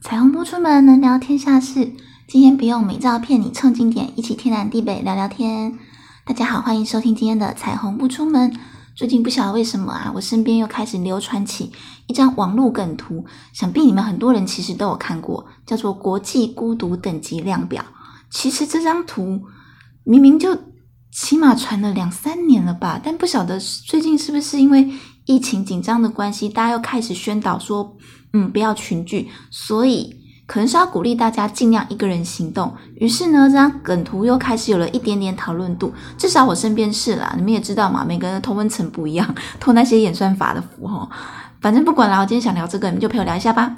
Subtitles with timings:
[0.00, 1.92] 彩虹不出门，能聊天下事。
[2.28, 5.76] 今天不用美照骗你蹭经典，一起天南地北聊聊天。
[6.24, 8.56] 大家好，欢迎收听今天的彩虹不出门。
[8.94, 11.72] 最近不晓得为什么啊，我身边又开始流传起
[12.06, 17.84] 一张网络梗图，想必你们很多人其实都有看过，叫做国际孤独等级量表。
[18.30, 19.42] 其实这张图
[20.04, 20.56] 明明就
[21.10, 24.92] 起码传了两三年了吧，但不晓得最近是不是因为
[25.28, 27.94] 疫情紧张的关系，大家又开始宣导说，
[28.32, 32.74] 嗯，不要群聚，所以可能是要鼓励大家尽量一个人行动。
[32.94, 37.34] 于是呢，这张梗图又开始有了一点点讨论度，至少我身边是啦。
[37.36, 41.06] 你们也知道嘛，每个人的同温层不一样，托那些演算法的福哈。
[41.60, 43.76] 反正不管啦，我今天想聊这个，你们就陪我聊一下吧。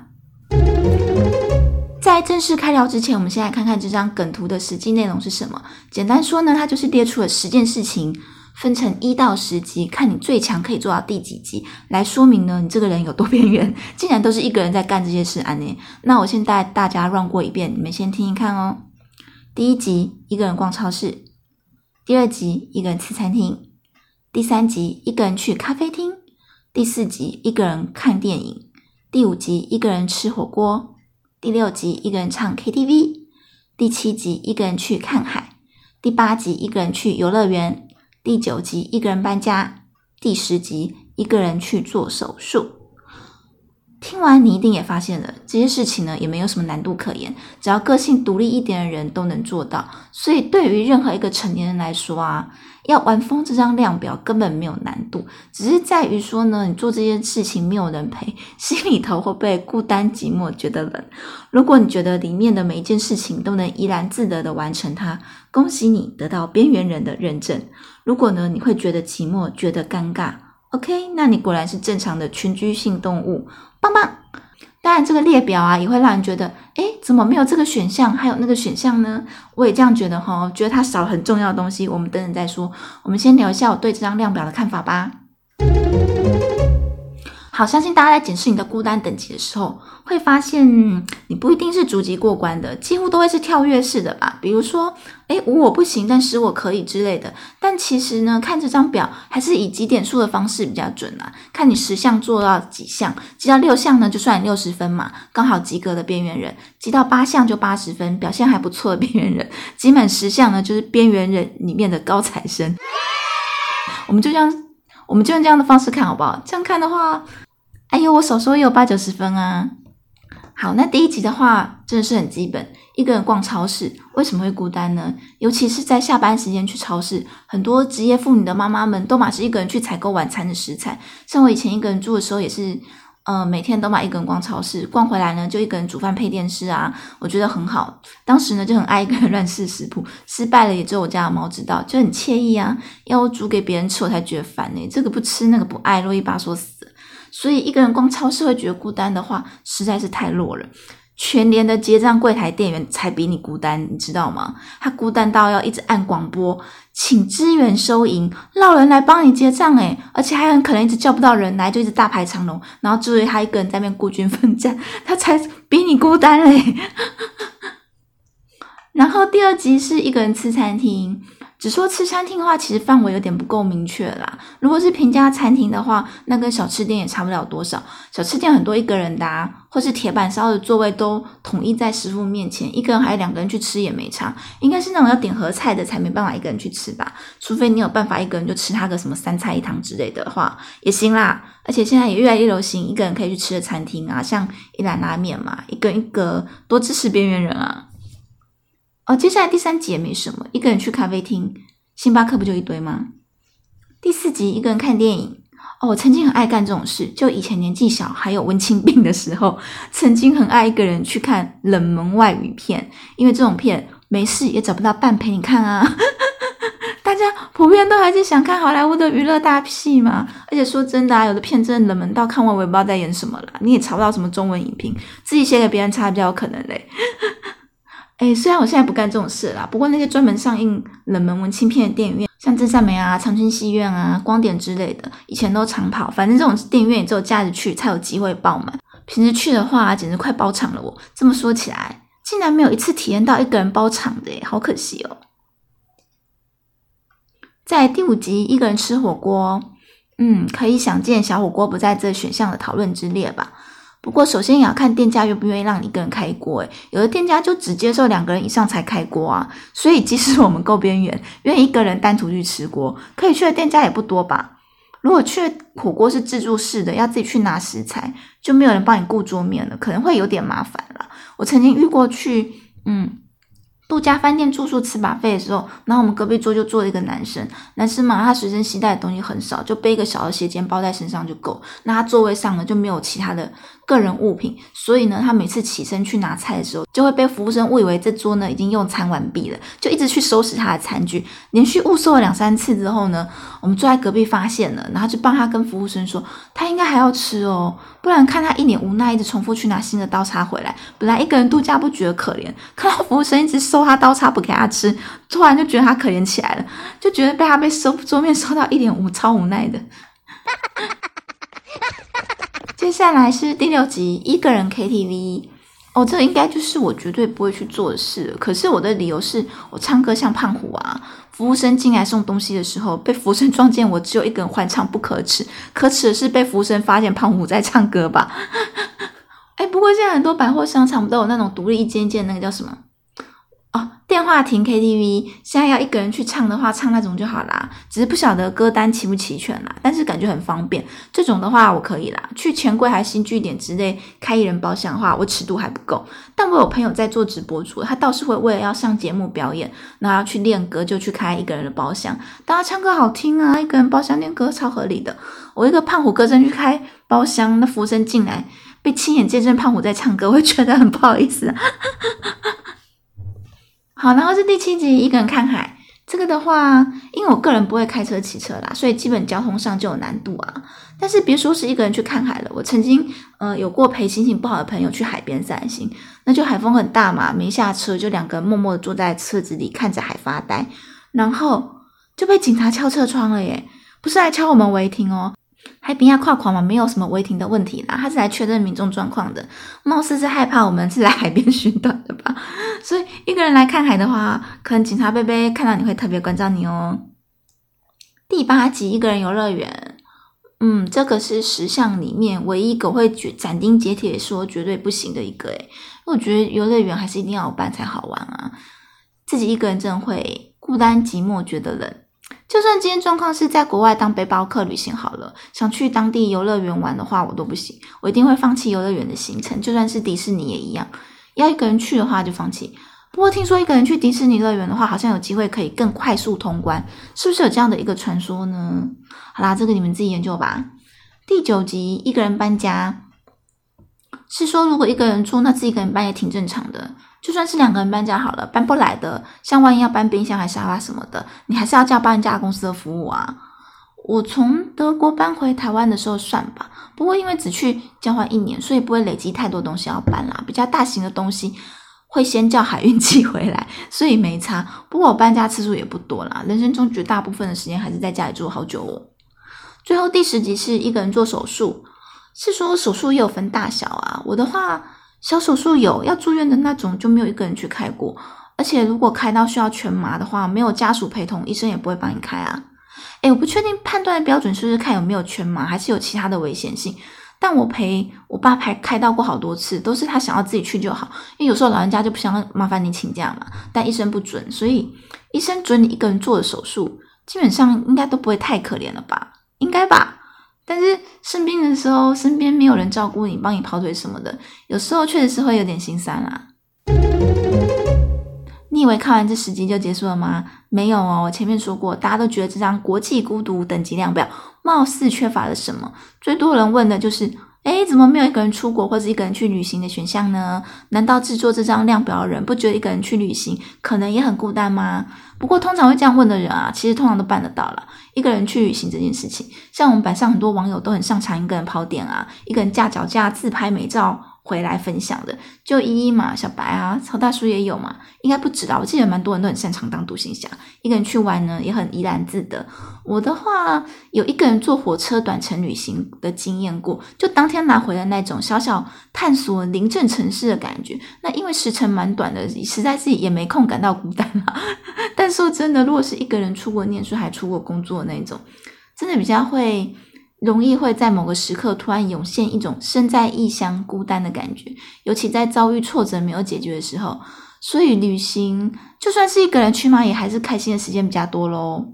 [2.00, 5.60] 在正式开聊之前，我们先来看看这张梗图的实际内容是什么。
[5.90, 8.16] 简单说呢，它就是列出了十件事情。
[8.60, 13.74] 分成一到十级，看你最强可以做到第几级，来说明呢你这个人有多边缘。
[13.96, 15.78] 竟然都是一个人在干这些事，安妮。
[16.02, 18.82] 那我先带大家 run 过一遍，你们先听一看哦。
[19.54, 21.24] 第一集，一个人逛超市；
[22.04, 23.56] 第二集，一个人吃餐厅；
[24.30, 26.10] 第三集，一个人去咖啡厅；
[26.74, 28.66] 第四集，一个人看电影；
[29.10, 30.96] 第五集，一个人吃火锅；
[31.40, 33.26] 第六集，一个人唱 KTV；
[33.78, 35.56] 第七集，一个人去看海；
[36.02, 37.86] 第八集，一个人去游乐园。
[38.22, 39.86] 第九集一个人搬家，
[40.20, 42.79] 第十集一个人去做手术。
[44.00, 49.88] 听完你一定也发现了，这些事情呢也没有什么难度可言，只要个性独立一点的人都能做到。
[50.10, 52.48] 所以对于任何一个成年人来说啊，
[52.86, 61.04] 要玩疯这张量表根本没有难度，只是在于说呢，你做这件事情没有人陪，心里头会被孤单寂寞，觉得冷。
[61.50, 67.60] 如果你觉得里面的每一件事情都能怡然自得的完成它，恭喜你得到边缘人的认证。
[68.04, 70.32] 如果呢，你会觉得寂寞，觉得尴尬
[70.70, 73.46] ，OK，那你果然是正常的群居性动物，
[73.80, 74.16] 棒棒。
[74.82, 79.22] 当然，这个列表啊，也会让人觉得，诶，怎么没有这个选项，还有那个选项呢？
[79.54, 81.86] 我也这样觉得哈，觉得它少了很重要的东西。
[81.86, 85.10] 我们等等再说，我们先聊一下我对这张量表的看法吧。
[87.60, 90.66] 好，相信大家在检视你的孤单等级的时候，会发现
[91.26, 94.38] 你不一定是逐级过关的，几乎都会是跳跃式的吧。
[94.40, 94.94] 比如说，
[95.28, 97.34] 诶，无我不行，但使我可以之类的。
[97.58, 101.30] 但其实呢，看这张表还是以几点数的方式比较准啊。
[101.52, 109.46] 看你十项做到几项，积到六项呢，就算你六十分嘛，刚好及格的边缘人；积到八项就八十分，表现还不错的边缘人；
[109.76, 112.74] 积满十项呢，就是边缘人里面的高材生。
[114.08, 114.50] 我们就这样，
[115.06, 116.40] 我们就用这样的方式看好不好？
[116.42, 117.22] 这样看的话。
[117.90, 119.68] 哎呦，我少说也有八九十分啊！
[120.54, 122.64] 好，那第一集的话真的是很基本，
[122.94, 125.12] 一个人逛超市为什么会孤单呢？
[125.38, 131.00] 尤其是在下班时间去超市，很多职业妇女的妈妈们都马是一个人去采购晚餐的食材。
[131.26, 132.78] 像我以前一个人住的时候，也是，
[133.24, 138.00] 呃，每天都买一个人逛超市，逛回来呢就一个人煮饭配电视啊，我觉得很好。
[138.24, 142.78] 当时呢就很爱一个人乱试食谱，失败了也只有我家的猫知道，就很惬意啊。
[143.06, 144.88] 要我煮给别人吃，我才觉得烦呢。
[144.88, 146.86] 这个不吃，那个不爱，啰里吧嗦死。
[147.32, 150.66] 所以一个人逛超市会觉得孤单的话，实在是太弱了。
[151.22, 154.54] 全年的结账柜台店员才比你孤单，你知道吗？
[154.80, 156.58] 他孤单到要一直按广播，
[156.94, 159.76] 请支援收银，让人来帮你结账。
[159.76, 162.58] 诶而且还很可能一直叫不到人来，就一直大排长龙。
[162.80, 165.38] 然后至于他一个人在那边孤军奋战， 他才
[165.68, 166.74] 比你孤单嘞。
[168.94, 171.20] 然后第二集是一个人吃餐厅。
[171.60, 174.38] 只说吃餐厅的话，其实范围有点不够明确啦。
[174.60, 177.82] 如果是平价餐厅的话，那跟小吃店也差不了多少。
[178.10, 184.34] 小吃店很多一个人的，或是铁板烧的座位都统一在师傅面前，一个人还是两个人去吃也没差。
[184.60, 187.12] 应该是那种要点合菜的才没办法一个人去吃吧？
[187.38, 191.44] 除非你有办法一个人就吃他个什么三菜一汤之类的话也行啦。
[191.66, 194.48] 而且现在也越来越流行一个人可以去吃的餐厅啊，像
[194.78, 197.84] 一兰拉面嘛，一个一个多支持边缘人啊。
[199.10, 201.52] 哦，接下来第三集也没什么，一个人去咖啡厅，
[201.96, 203.06] 星巴克不就一堆吗？
[204.00, 205.36] 第四集一个人看电影，
[205.80, 209.58] 哦，我曾经很爱干这种事，就以前年纪小还有文青病的时候，
[209.90, 215.84] 曾经很爱一个人去看冷门外语片，因为这种片没事也找不到伴陪你看啊。
[217.02, 226.88] 大家普遍都还是想看好莱坞的娱乐大戏嘛，而且说真的啊，有的片真的冷门到看完我也不知道在演什么了，你也查不到什么中文影评，自己写给别人查比较有可能嘞。
[228.20, 236.10] 哎，虽然我现在不干这种事啦，不过那些专门上映冷门文青片的电影院，像真善美啊、长春戏院啊、光点之类的，以前都常跑。
[236.10, 240.82] 反正这种电影院也只有假日去才有机会爆满，平时去的话简直快包场了。
[240.82, 245.16] 我这么说起来，竟然没有一次体验到一个人包场的，好可惜哦。
[247.64, 249.62] 在第五集，一个人吃火锅，
[250.18, 253.54] 嗯，可以想见小火锅不在这选项的讨论之列吧。
[254.02, 256.62] 不过首先也要看店家愿不愿意让你一个人开锅。
[256.62, 259.48] 诶，有的店家就只接受两个人以上才开锅啊。
[259.74, 264.58] 所以即使我们够边缘，愿意一个人单独去吃锅，可以去的店家也不多吧。
[265.02, 265.40] 如果去
[265.76, 271.08] 火锅是自助式的，要自己去拿食材，就没有人帮你顾桌面了，可能会有点麻烦了。
[271.36, 272.52] 我曾经遇过去，
[272.84, 273.18] 嗯。
[273.90, 277.44] 度假饭店住宿吃把费的时候，然后我们隔壁桌就坐了一个男生，
[277.74, 281.60] 男生嘛，他随身携带的东西很少，就背一个小的斜肩包在身上就够。
[281.82, 283.52] 那他座位上呢就没有其他的
[283.84, 291.26] 个人物品，所以呢，他每次起身去拿菜的时候，就会被服务生误以为这桌呢已经用餐完毕了，就一直去收拾他的餐具。
[291.50, 293.26] 连续误收了两三次之后呢，
[293.60, 296.22] 我们坐在隔壁发现了，然后就帮他跟服务生说，
[296.60, 300.76] 他应该还要吃哦，不然看他一脸无奈，一直重复去拿新的刀叉回来。
[300.98, 303.82] 本来一个人度假不觉得可怜，看到服务生一直收。
[303.82, 304.94] 他刀叉不给他吃，
[305.30, 306.66] 突然就觉得他可怜起来了，
[307.00, 309.80] 就觉得被他被收桌面收到一脸无超无奈的。
[312.76, 315.48] 接下来是第六集，一个人 KTV。
[315.92, 318.34] 哦，这应该就是我绝对不会去做的事。
[318.38, 321.00] 可是我的理由是我唱歌像胖虎啊，
[321.32, 325.44] 服务生进来送东西的时候，被服务生撞见我只有一个人欢唱，不可耻。
[325.72, 328.32] 可耻的是被服务生发现胖虎在唱歌吧？
[329.56, 332.78] 哎，不过现在很多百货商场不都有那种独立一间间，那个叫什么？
[334.10, 337.70] 电话亭 KTV，现在要一个人去唱的话，唱那种就好啦。
[337.88, 340.84] 只是不晓得歌单齐不齐全啦，但是感觉很方便。
[341.12, 342.20] 这种的话我可以啦。
[342.34, 346.04] 去钱柜还新据点之类开一人包厢的话，我尺度还不够。
[346.34, 349.70] 但我有朋友在做直播主，他倒是会为了要上节目表演，
[350.00, 352.18] 然后要去练歌，就去开一个人的包厢。
[352.44, 355.16] 大家唱歌好听啊，一个人包厢练歌超合理的。
[355.54, 358.44] 我一个胖虎歌声去开包厢，那服务生进来
[358.82, 361.54] 被亲眼见证胖虎在唱歌，我会觉得很不好意思。
[364.02, 365.76] 好，然后是第七集，一个人看海。
[366.06, 366.80] 这个的话，
[367.12, 370.54] 因为我个人不会开车、骑车啦，所以基本交通上就有难度啊。
[370.98, 373.06] 但是别说是一个人去看海了，我曾经
[373.36, 375.90] 呃有过陪心情不好的朋友去海边散心，
[376.24, 380.64] 那就海风很大嘛，没下车就两个人默默的坐在车子里看着海发呆，
[381.12, 381.76] 然后
[382.16, 383.68] 就被警察敲车窗了耶，
[384.00, 385.34] 不是来敲我们违停哦。
[385.82, 387.96] 海边要跨跨嘛，没有什么违停的问题啦。
[387.96, 389.48] 他是来确认民众状况的，
[389.82, 392.36] 貌似是害怕我们是来海边寻短的吧。
[392.82, 397.06] 所以一个人来看海的话，可能警察贝贝看到你会特别关照你哦。
[398.28, 399.96] 第八集一个人游乐园，
[400.60, 405.70] 嗯，这个是十项里面唯一狗会斩钉截铁说绝对不行的一个诶，
[406.06, 408.52] 我觉得游乐园还是一定要有伴才好玩啊，
[409.26, 411.92] 自己一个人真的会孤单寂寞，觉得冷。
[412.50, 419.60] 就算今天状况是在国外当背包客旅行好了，想去当地游乐园玩的话，我都不行，我一定会放弃游乐园的行程。
[419.60, 420.84] 就算是迪士尼也一样，
[421.36, 422.76] 要一个人去的话就放弃。
[423.12, 428.82] 不过听说一个人去迪士尼乐园的话，好像有机会可以更快速通关，是不是有这样的一个传说呢？
[429.32, 430.64] 好啦，这个你们自己研究吧。
[431.28, 433.04] 第九集一个人搬家，
[434.28, 436.96] 是说如果一个人住，那自己一个人搬也挺正常的。
[437.22, 443.36] 就算是两个人搬家好了，搬不来的，像万一要搬冰箱还是沙发什么的，你还是要叫搬家公司的服务啊。
[444.04, 450.42] 我从德国搬回台湾的时候算吧，不过因为只去交换一年，所以不会累积太多东西要搬啦。
[450.46, 451.54] 比较大型的东西
[452.06, 454.66] 会先叫海运寄回来， 所以没差。
[454.88, 459.02] 不过我搬家次数也不多啦，人生中绝大部分的时间还是在家里住好久哦。
[459.84, 461.84] 最后第十集是一个人做手术，
[462.34, 464.22] 是说手术也有分大小啊。
[464.24, 464.82] 我的话。
[465.20, 468.16] 小手术有要住院的那种，就没有一个人去开过。
[468.56, 472.62] 而且如果开刀需要全麻的话，没有家属陪同，医生也不会帮你开啊。
[473.22, 476.94] 诶，我不确定判断的标准是不是看有没有全麻，还是有其他的危险性。
[477.38, 481.10] 但我陪我爸排开到过好多次，都是他想要自己去就好。
[481.38, 484.94] 因为有时候老人家就不想麻烦你请假嘛，但医生不准，所以
[485.32, 489.32] 医生准你一个人做的手术，基本上应该都不会太可怜了吧？
[489.58, 490.18] 应该吧。
[490.70, 496.46] 但是生病的时候，身边没有人照顾你，帮你跑腿什么的，有时候确实是会有点心酸啦。
[498.68, 500.44] 你以为看完这十集就结束了吗？
[500.68, 504.28] 没有哦，我前面说过，大家都觉得这张国际孤独等级量表
[504.62, 507.28] 貌似缺乏了什么，最多人问的就是。
[507.62, 510.62] 哎，怎么没有一个人出国或者一个人去旅行的选项呢？
[510.88, 515.04] 难道制作这张量表的人不觉得一个人去旅行可能也很孤单吗？
[515.38, 517.86] 不过通常会这样问的人啊，其实通常都办得到了。
[518.14, 524.18] 一个人去旅行这件事情，像我们板上很多网友都很擅长一个人跑点啊，一个人架脚架自拍美照。
[524.50, 528.76] 回来分享的就依依嘛，小白啊，曹大叔也有嘛，应该不止啦。
[528.76, 530.48] 我记得蛮多人都很擅长当独行侠，
[530.82, 532.66] 一个人去玩呢也很怡然自得。
[533.04, 540.98] 我的话有一个人坐火车短程旅行的经验过，就当天拿回来那种小小探索临镇城市的感觉。
[541.22, 544.60] 那因为时程蛮短的，实在是也没空感到孤单啊。
[545.14, 548.40] 但说真的，如果是一个人出国念书还出国工作那种，
[548.98, 549.94] 真的比较会。
[550.40, 554.72] 容易会在某个时刻突然涌现一种身在异乡孤单的感觉，
[555.04, 557.20] 尤其在遭遇挫折没有解决的时候。
[557.62, 561.92] 所以旅行就算是一个人去嘛，也还是开心的时间比较多喽。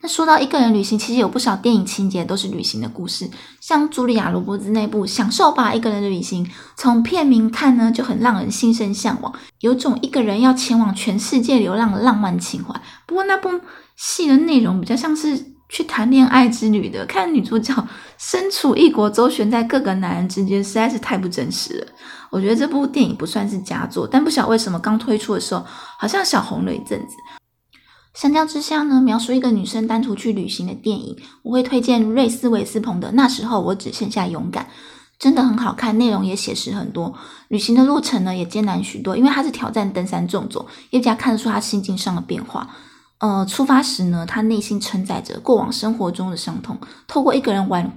[0.00, 3.30] 那说到一个人旅行，其实有不少电影情节都是旅行的故事，
[3.60, 6.44] 像茱莉亚·罗伯兹那部《享受吧，一个人的旅行》，
[6.76, 12.74] 从片名看呢就很让人心生向往，有种一个人要前往全世界流浪的浪漫情怀。
[13.06, 13.48] 不过那部
[13.96, 15.55] 戏的内容比较像是。
[15.68, 17.74] 去谈恋爱之旅的，看女主角
[18.18, 21.86] 身处异国，周旋在各个男人之间，实在是太不真实了。
[22.30, 25.64] 我觉得这部电影不算是佳作，但不晓得为什么刚推出的时候
[25.98, 27.14] 好像小红了一阵子。
[28.14, 34.64] 相较之下呢，描述一个女生单独去旅行的电影，我会推荐瑞斯韦斯彭的《那时候我只剩下勇敢》，
[35.18, 37.12] 真的很好看，内容也写实很多。
[37.48, 42.68] 旅行的路程呢也艰难许多，因为他是挑战登山重走，叶家看得出他心境上的变化。
[43.18, 47.90] 呃，出发时呢，他内心承载着过往生活中的伤痛，透过一个人宛，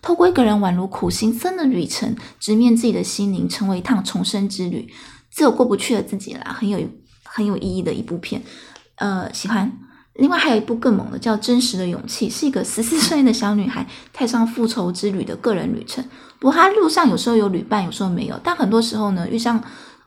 [0.00, 4.90] 透过一个人宛如苦行僧的旅程，直面自己的心灵，成为一趟重生之旅。
[5.30, 6.78] 自有过不去的自己啦，很有
[7.24, 8.42] 很有意义的一部片，
[8.96, 9.70] 呃，喜欢。
[10.14, 16.02] 另外还有一部更猛的，叫《真实的勇气》，是一个十四岁的小女孩踏上复仇之旅的个人旅程。
[16.38, 19.62] 不过她路上有时候有旅伴，有时候没有，但很多时候呢，遇上。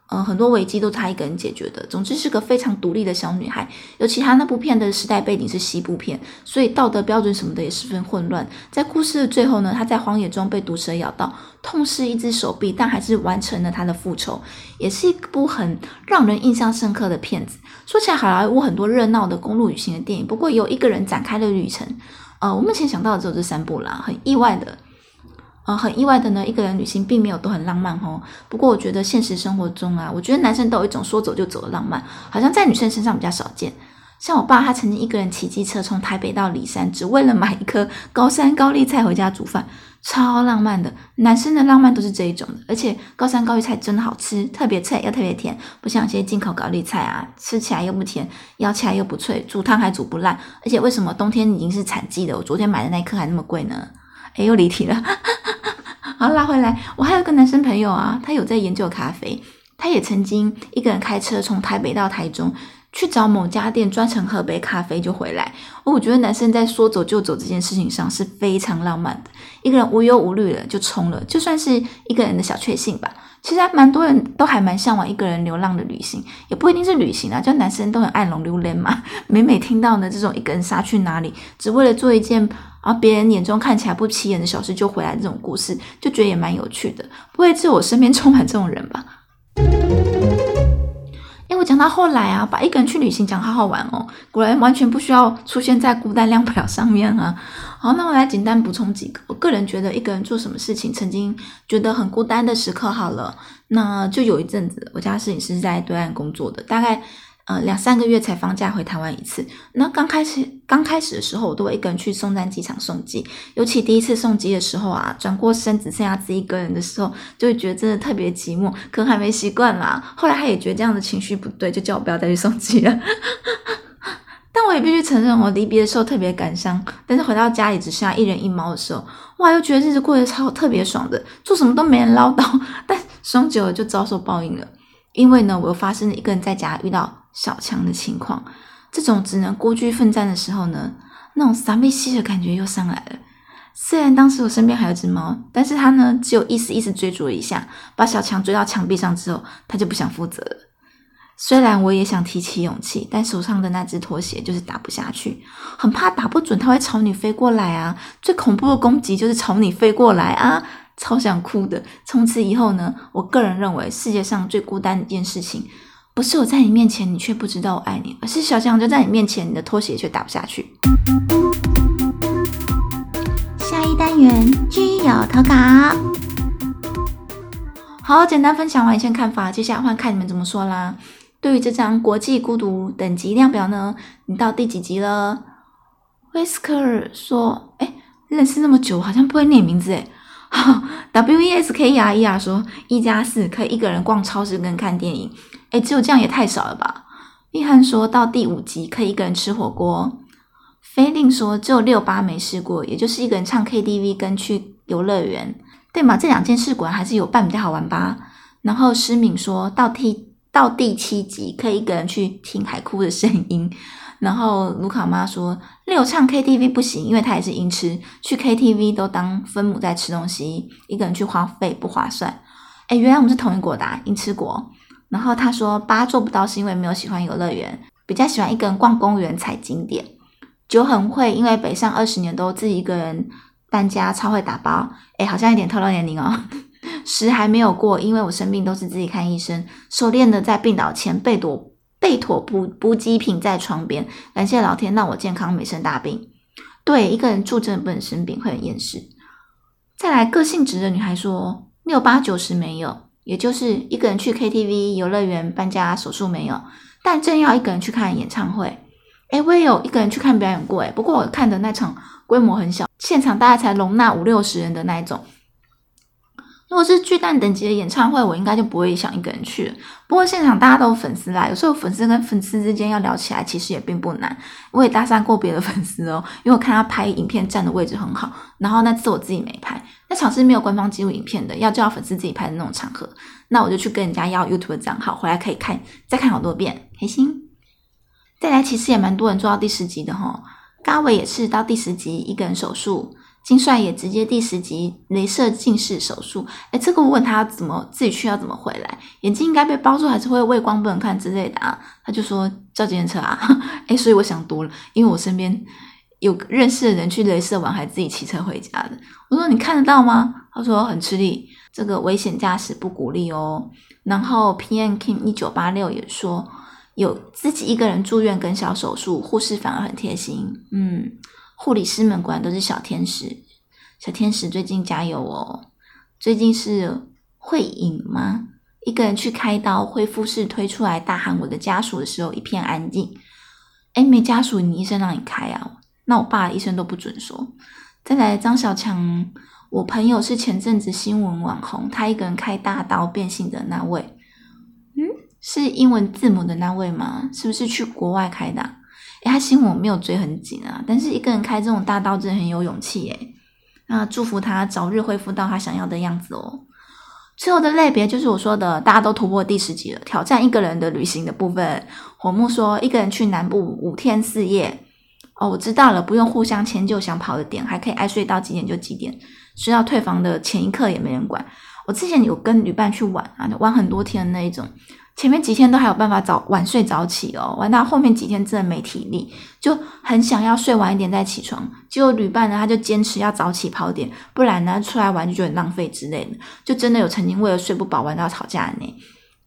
[0.09, 1.85] 呃，很多危机都她一个人解决的。
[1.87, 3.67] 总之是个非常独立的小女孩。
[3.97, 8.47] 尤其她那部片的时代背景是西部片，所以道德标准什么的也十分混乱。
[8.71, 14.41] 在故事的最后呢，她在荒野中被毒蛇咬到，痛失一只手臂，但还是完成了她的复仇，
[14.77, 17.57] 也是一部很让人印象深刻的片子。
[17.85, 21.85] 说起来，好莱坞很多热闹的公路旅行的电影，不过由一个人展开了旅程，
[22.39, 24.77] 呃，我目前想到的只有这三部啦，很意外的。
[25.67, 28.21] 呃，很意外的呢，一个人旅行并没有都很浪漫哦。
[28.47, 33.73] 不过我觉得现实生活中啊，我觉得男生都有一种说走就走的浪漫，好像在女生身上比较少见。
[34.17, 39.67] 像我爸，他曾经一个人骑机车从台北到骊山，只为了买一颗高山高丽菜回家煮饭，
[40.01, 40.91] 超浪漫的。
[41.15, 48.25] 男生的浪漫都是这一种的，而且高山高丽菜真的好吃，特别脆又特别甜，不像一些进口高丽菜啊，吃起来又不甜，
[48.59, 50.39] 咬起来又不脆，煮汤还煮不烂。
[50.63, 53.85] 而且为什么冬天已经是产季的，我昨天买的那颗还那么贵呢？
[54.37, 55.03] 哎，又离题了。
[56.17, 56.75] 好，拉回来。
[56.95, 59.39] 我还有个男生朋友啊，他有在研究咖啡。
[59.77, 62.51] 他也曾经一个人开车从台北到台中，
[62.91, 65.53] 去找某家店专程喝杯咖啡就回来。
[65.83, 69.31] 我觉得男生在说走就走这件事情上是非常浪漫的。
[69.63, 71.71] 一个人无忧无虑的就冲了，就算是
[72.07, 73.11] 一个人的小确幸吧。
[73.41, 79.03] 其实还蛮多人都还蛮向往一个人流浪的旅行，也不一定是旅行啊，就男生都很爱龙溜连嘛。
[79.27, 82.47] 每每听到呢这种一个人杀去哪里，只为了做一件。
[82.79, 87.03] 啊别人眼中看起来不起眼的小事就回来，这种故事就觉得也蛮有趣的。
[87.33, 89.03] 不会只有我身边充满这种人吧？
[91.57, 97.35] 我讲到后来啊，把一个人去旅行讲好好玩哦，果然完全不需要出现在孤单量表上面啊。
[97.79, 99.19] 好，那我来简单补充几个。
[99.27, 101.35] 我个人觉得一个人做什么事情，曾经
[101.67, 103.35] 觉得很孤单的时刻，好了，
[103.69, 107.01] 那就有一阵子，我家摄影师在对岸工作的，大概。
[107.47, 109.45] 呃，两三个月才放假回台湾一次。
[109.71, 113.25] 那刚开始刚开始的时候，我都会一个人去松山机场送机。
[113.53, 118.69] 尤其第一次送机的时候啊，转过身只剩下自己一个人的时候，就会觉得真的特别寂寞。
[118.91, 120.13] 可能还没习惯啦。
[120.17, 122.99] 后来他也觉得这样的情绪不对，就叫我不要再去送机了。
[124.51, 126.83] 但我也必须承认，我离别的时候特别感伤。
[127.05, 129.05] 但是回到家里只剩下一人一猫的时候，
[129.37, 132.43] 哇，又觉得日子过得超特别爽的，做什么都没人唠叨。
[132.85, 134.67] 但爽久了就遭受报应了，
[135.13, 137.16] 因为呢，我又发生了一个人在家遇到。
[137.37, 138.43] 小强的情况，
[138.91, 140.91] 这种只能孤军奋战的时候呢，
[141.35, 143.19] 那种撒贝西的感觉又上来了。
[143.75, 150.57] 虽然当时我身边还有只猫，但是它呢，只有意思意思追逐一下，把小强追到墙壁上之后，它就不想负责了。
[151.37, 155.43] 虽然我也想提起勇气，但手上的那只拖鞋就是打不下去，
[155.77, 157.95] 很怕打不准，它会朝你飞过来啊！
[158.19, 160.63] 最恐怖的攻击就是朝你飞过来啊！
[160.97, 161.83] 超想哭的。
[162.03, 165.69] 从此以后呢，我个人认为世界上最孤单的一件事情。
[166.17, 170.73] 不是我在你面前，你却不知道我爱你，而是小强就在你面前，你的拖鞋却打不下去。
[173.59, 175.53] 下一单元居友投稿，
[178.01, 180.95] 好，简单分享完一些看法，接下来换看你们怎么说啦。
[181.39, 183.93] 对于这张国际孤独等级量表呢，
[184.25, 185.43] 你到第几级了
[186.33, 187.93] ？Whisker 说：“哎，
[188.27, 190.07] 认识那么久，好像不会念名字哎。”
[191.13, 195.31] W E S K E R E R 说：“一加四可以一个人逛超市跟看电影。”
[195.71, 197.05] 哎，只有这样也太少了吧？
[197.51, 200.19] 厉汉说到第五集可以一个人吃火锅。
[200.81, 205.53] 菲令说只有六八没试过，也就是一个人唱 KTV 跟去游乐园，
[205.93, 206.17] 对吗？
[206.17, 208.17] 这两件事果然还是有伴比较好玩吧。
[208.61, 213.69] 然后诗敏说到第到第七集可以一个人去听海哭的声音。
[214.19, 222.41] 然后卢卡妈说六唱 KTV 不行，因为她也是音痴，去 KTV 都当分母在吃东西，一个人去花费不划算。
[222.87, 224.71] 哎，原来我们是同一国的啊音痴国。
[225.09, 230.05] 然后他说八做不到是因为没有喜欢游乐园，比较喜欢一个人逛公园、踩景点。
[230.67, 233.29] 九很会，因为北上二十年都自己一个人
[233.69, 234.89] 搬家，超会打包。
[235.17, 236.43] 哎，好像有点透露年龄哦。
[237.05, 244.05] 十还没有过，因为我生病都是自己看医生，熟练的在病倒前备妥备妥补补给品在床边。
[244.33, 246.29] 感谢老天让我健康没生大病。
[246.83, 249.01] 对，一个人住真的不能生病，会很厌世。
[249.97, 256.61] 再来，个性直的女孩说六八九十没有，也就是一个人去 KTV、游乐园、搬家、手术没有，
[257.03, 258.77] 但正要一个人去看演唱会。
[259.31, 261.93] 诶，我也有一个人去看表演过，哎，不过我看的那场
[262.25, 265.21] 规模很小，现场大概才容纳五六十人的那一种。
[266.69, 269.73] 如果是巨蛋等级的演唱会，我应该就不会想一个人去。
[270.05, 274.37] 不过现场大家都有粉丝啦，有时候粉丝跟粉丝之间要聊起来，其实也并不难。
[274.71, 283.09] 我也搭讪过别的 粉丝哦，因为我看他拍影片站的位置很好，然后那次我自己没拍，那场是没有官方记录影片的，要叫粉丝自己拍的那种场合，
[283.47, 287.43] 那我就去跟人家要 YouTube 账号，回来可以看，再看好多遍，开心。
[288.41, 290.43] 再来，其实也蛮多人做到第十集的哈，
[290.83, 293.15] 高伟也是到第十集一个人手术。
[293.47, 301.79] 金帅也直接第十集镭射近视手术，哎，这个我问他怎么自己去要怎么回来，眼睛应该被包住还是会畏光不能看之类的啊？
[302.03, 303.39] 他就说叫计程车啊，
[303.87, 305.63] 哎，所以我想多了，因为我身边
[306.19, 308.91] 有认识的人去镭射完还自己骑车回家的。
[309.29, 310.35] 我说你看得到吗？
[310.51, 313.71] 他说很吃力，这个危险驾驶不鼓励哦。
[314.03, 316.45] 然后 P N King 一九八六也说
[316.95, 321.13] 有自己一个人住院跟小手术，护士反而很贴心，嗯。
[321.59, 323.43] 护理师们果然都是小天使，
[323.97, 325.71] 小天使最近加油哦！
[326.19, 327.01] 最近是
[327.39, 328.49] 会影吗？
[328.85, 333.11] 一个人去开刀，恢复室推出来大喊我的家属的时候，一片安静。
[333.93, 335.79] 哎，没家属，你医生让你开啊？
[336.05, 337.47] 那我爸医生都不准说。
[338.05, 339.25] 再来，张小强，
[339.71, 344.15] 我朋友是前阵子新闻网红，他一个人开大刀变性的那位，
[344.95, 345.09] 嗯，
[345.41, 347.31] 是英文字母的那位吗？
[347.33, 348.75] 是不是去国外开的？
[349.23, 353.19] 哎，他新闻没有追很紧啊，但是一个人开这种大刀真的很有勇气哎。
[353.87, 356.61] 那祝福他早日恢复到他想要的样子哦。
[357.37, 361.83] 最后的类别就是我说的，大家都突破第十集了，挑战一个人的旅行的部分。
[362.17, 364.79] 火木说一个人去南部五天四夜。
[365.35, 369.15] 哦，我知道了，不用互相迁就，想跑的点还可以爱睡到几点就几点，
[369.55, 371.45] 睡到退房的前一刻也没人管。
[371.85, 374.67] 我之前有跟旅伴去玩啊，玩很多天的那一种。
[375.17, 381.67] 前面几天都还有办法早晚睡早起哦，玩到后面几天真的没体力，就很想要睡晚一点再起床。
[381.89, 386.37] 结果旅伴呢，他就坚持要早起跑点，不然呢出来玩就觉得很浪费之类的。
[386.63, 388.95] 就真的有曾经为了睡不饱玩到吵架呢。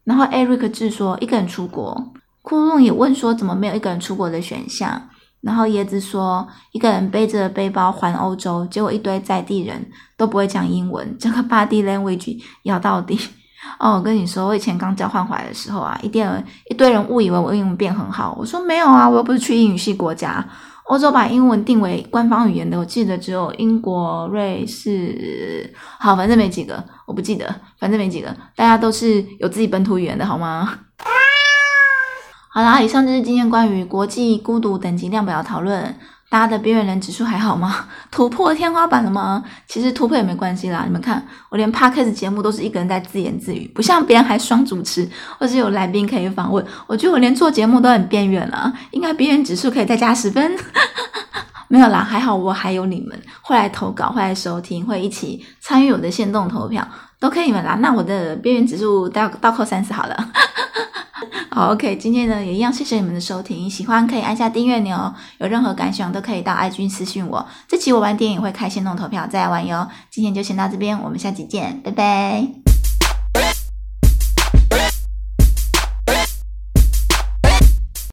[0.03, 5.09] 然后 Eric 志说一个人出国，库隆也问说怎么没有一个人出国的选项。
[5.39, 13.17] 然后椰子说一个人背着背包环欧洲，结果一堆在地人都不会讲英文，这个 body language 要到底。
[13.79, 16.27] 哦，我跟你说，我以前刚交换回来的时候啊，一定
[16.69, 18.35] 一堆人误以为我英文变很好。
[18.39, 20.45] 我说没有啊，我又不是去英语系国家。
[20.85, 30.69] 欧洲把英文定为官方语言的，我记得只有英国、瑞士，好，反正没几个，我不记得，反正没几个，大家都是有自己本土语言的，好吗？
[32.53, 35.95] 好啦，以上就是今天关于国际孤独等级量表的讨论。
[36.31, 37.87] 大家的边缘人指数还好吗？
[38.09, 39.43] 突破天花板了吗？
[39.67, 40.83] 其实突破也没关系啦。
[40.85, 45.05] 你们看，我连 podcast 节目都是一个人在自言自语，不像别人还双主持，
[45.37, 46.65] 或是有来宾可以访问。
[46.87, 50.55] 我觉得我连做节目都很边缘了，应该边缘指数可以再加十分。
[51.67, 56.87] 没有啦，还好我还有你们会来投稿，会来收听，会一起参与我的限动投票，
[57.19, 57.77] 都可以们啦。
[57.81, 60.15] 那我的边缘指数到倒扣三十好了。
[61.53, 63.69] 好，OK，今天呢也一样，谢谢你们的收听。
[63.69, 65.13] 喜欢可以按下订阅钮。
[65.37, 67.45] 有任何感想都可以到爱君私信我。
[67.67, 69.85] 这期我玩电影会开心弄投票再来玩哟。
[70.09, 72.80] 今天就先到这边，我们下期见，拜拜。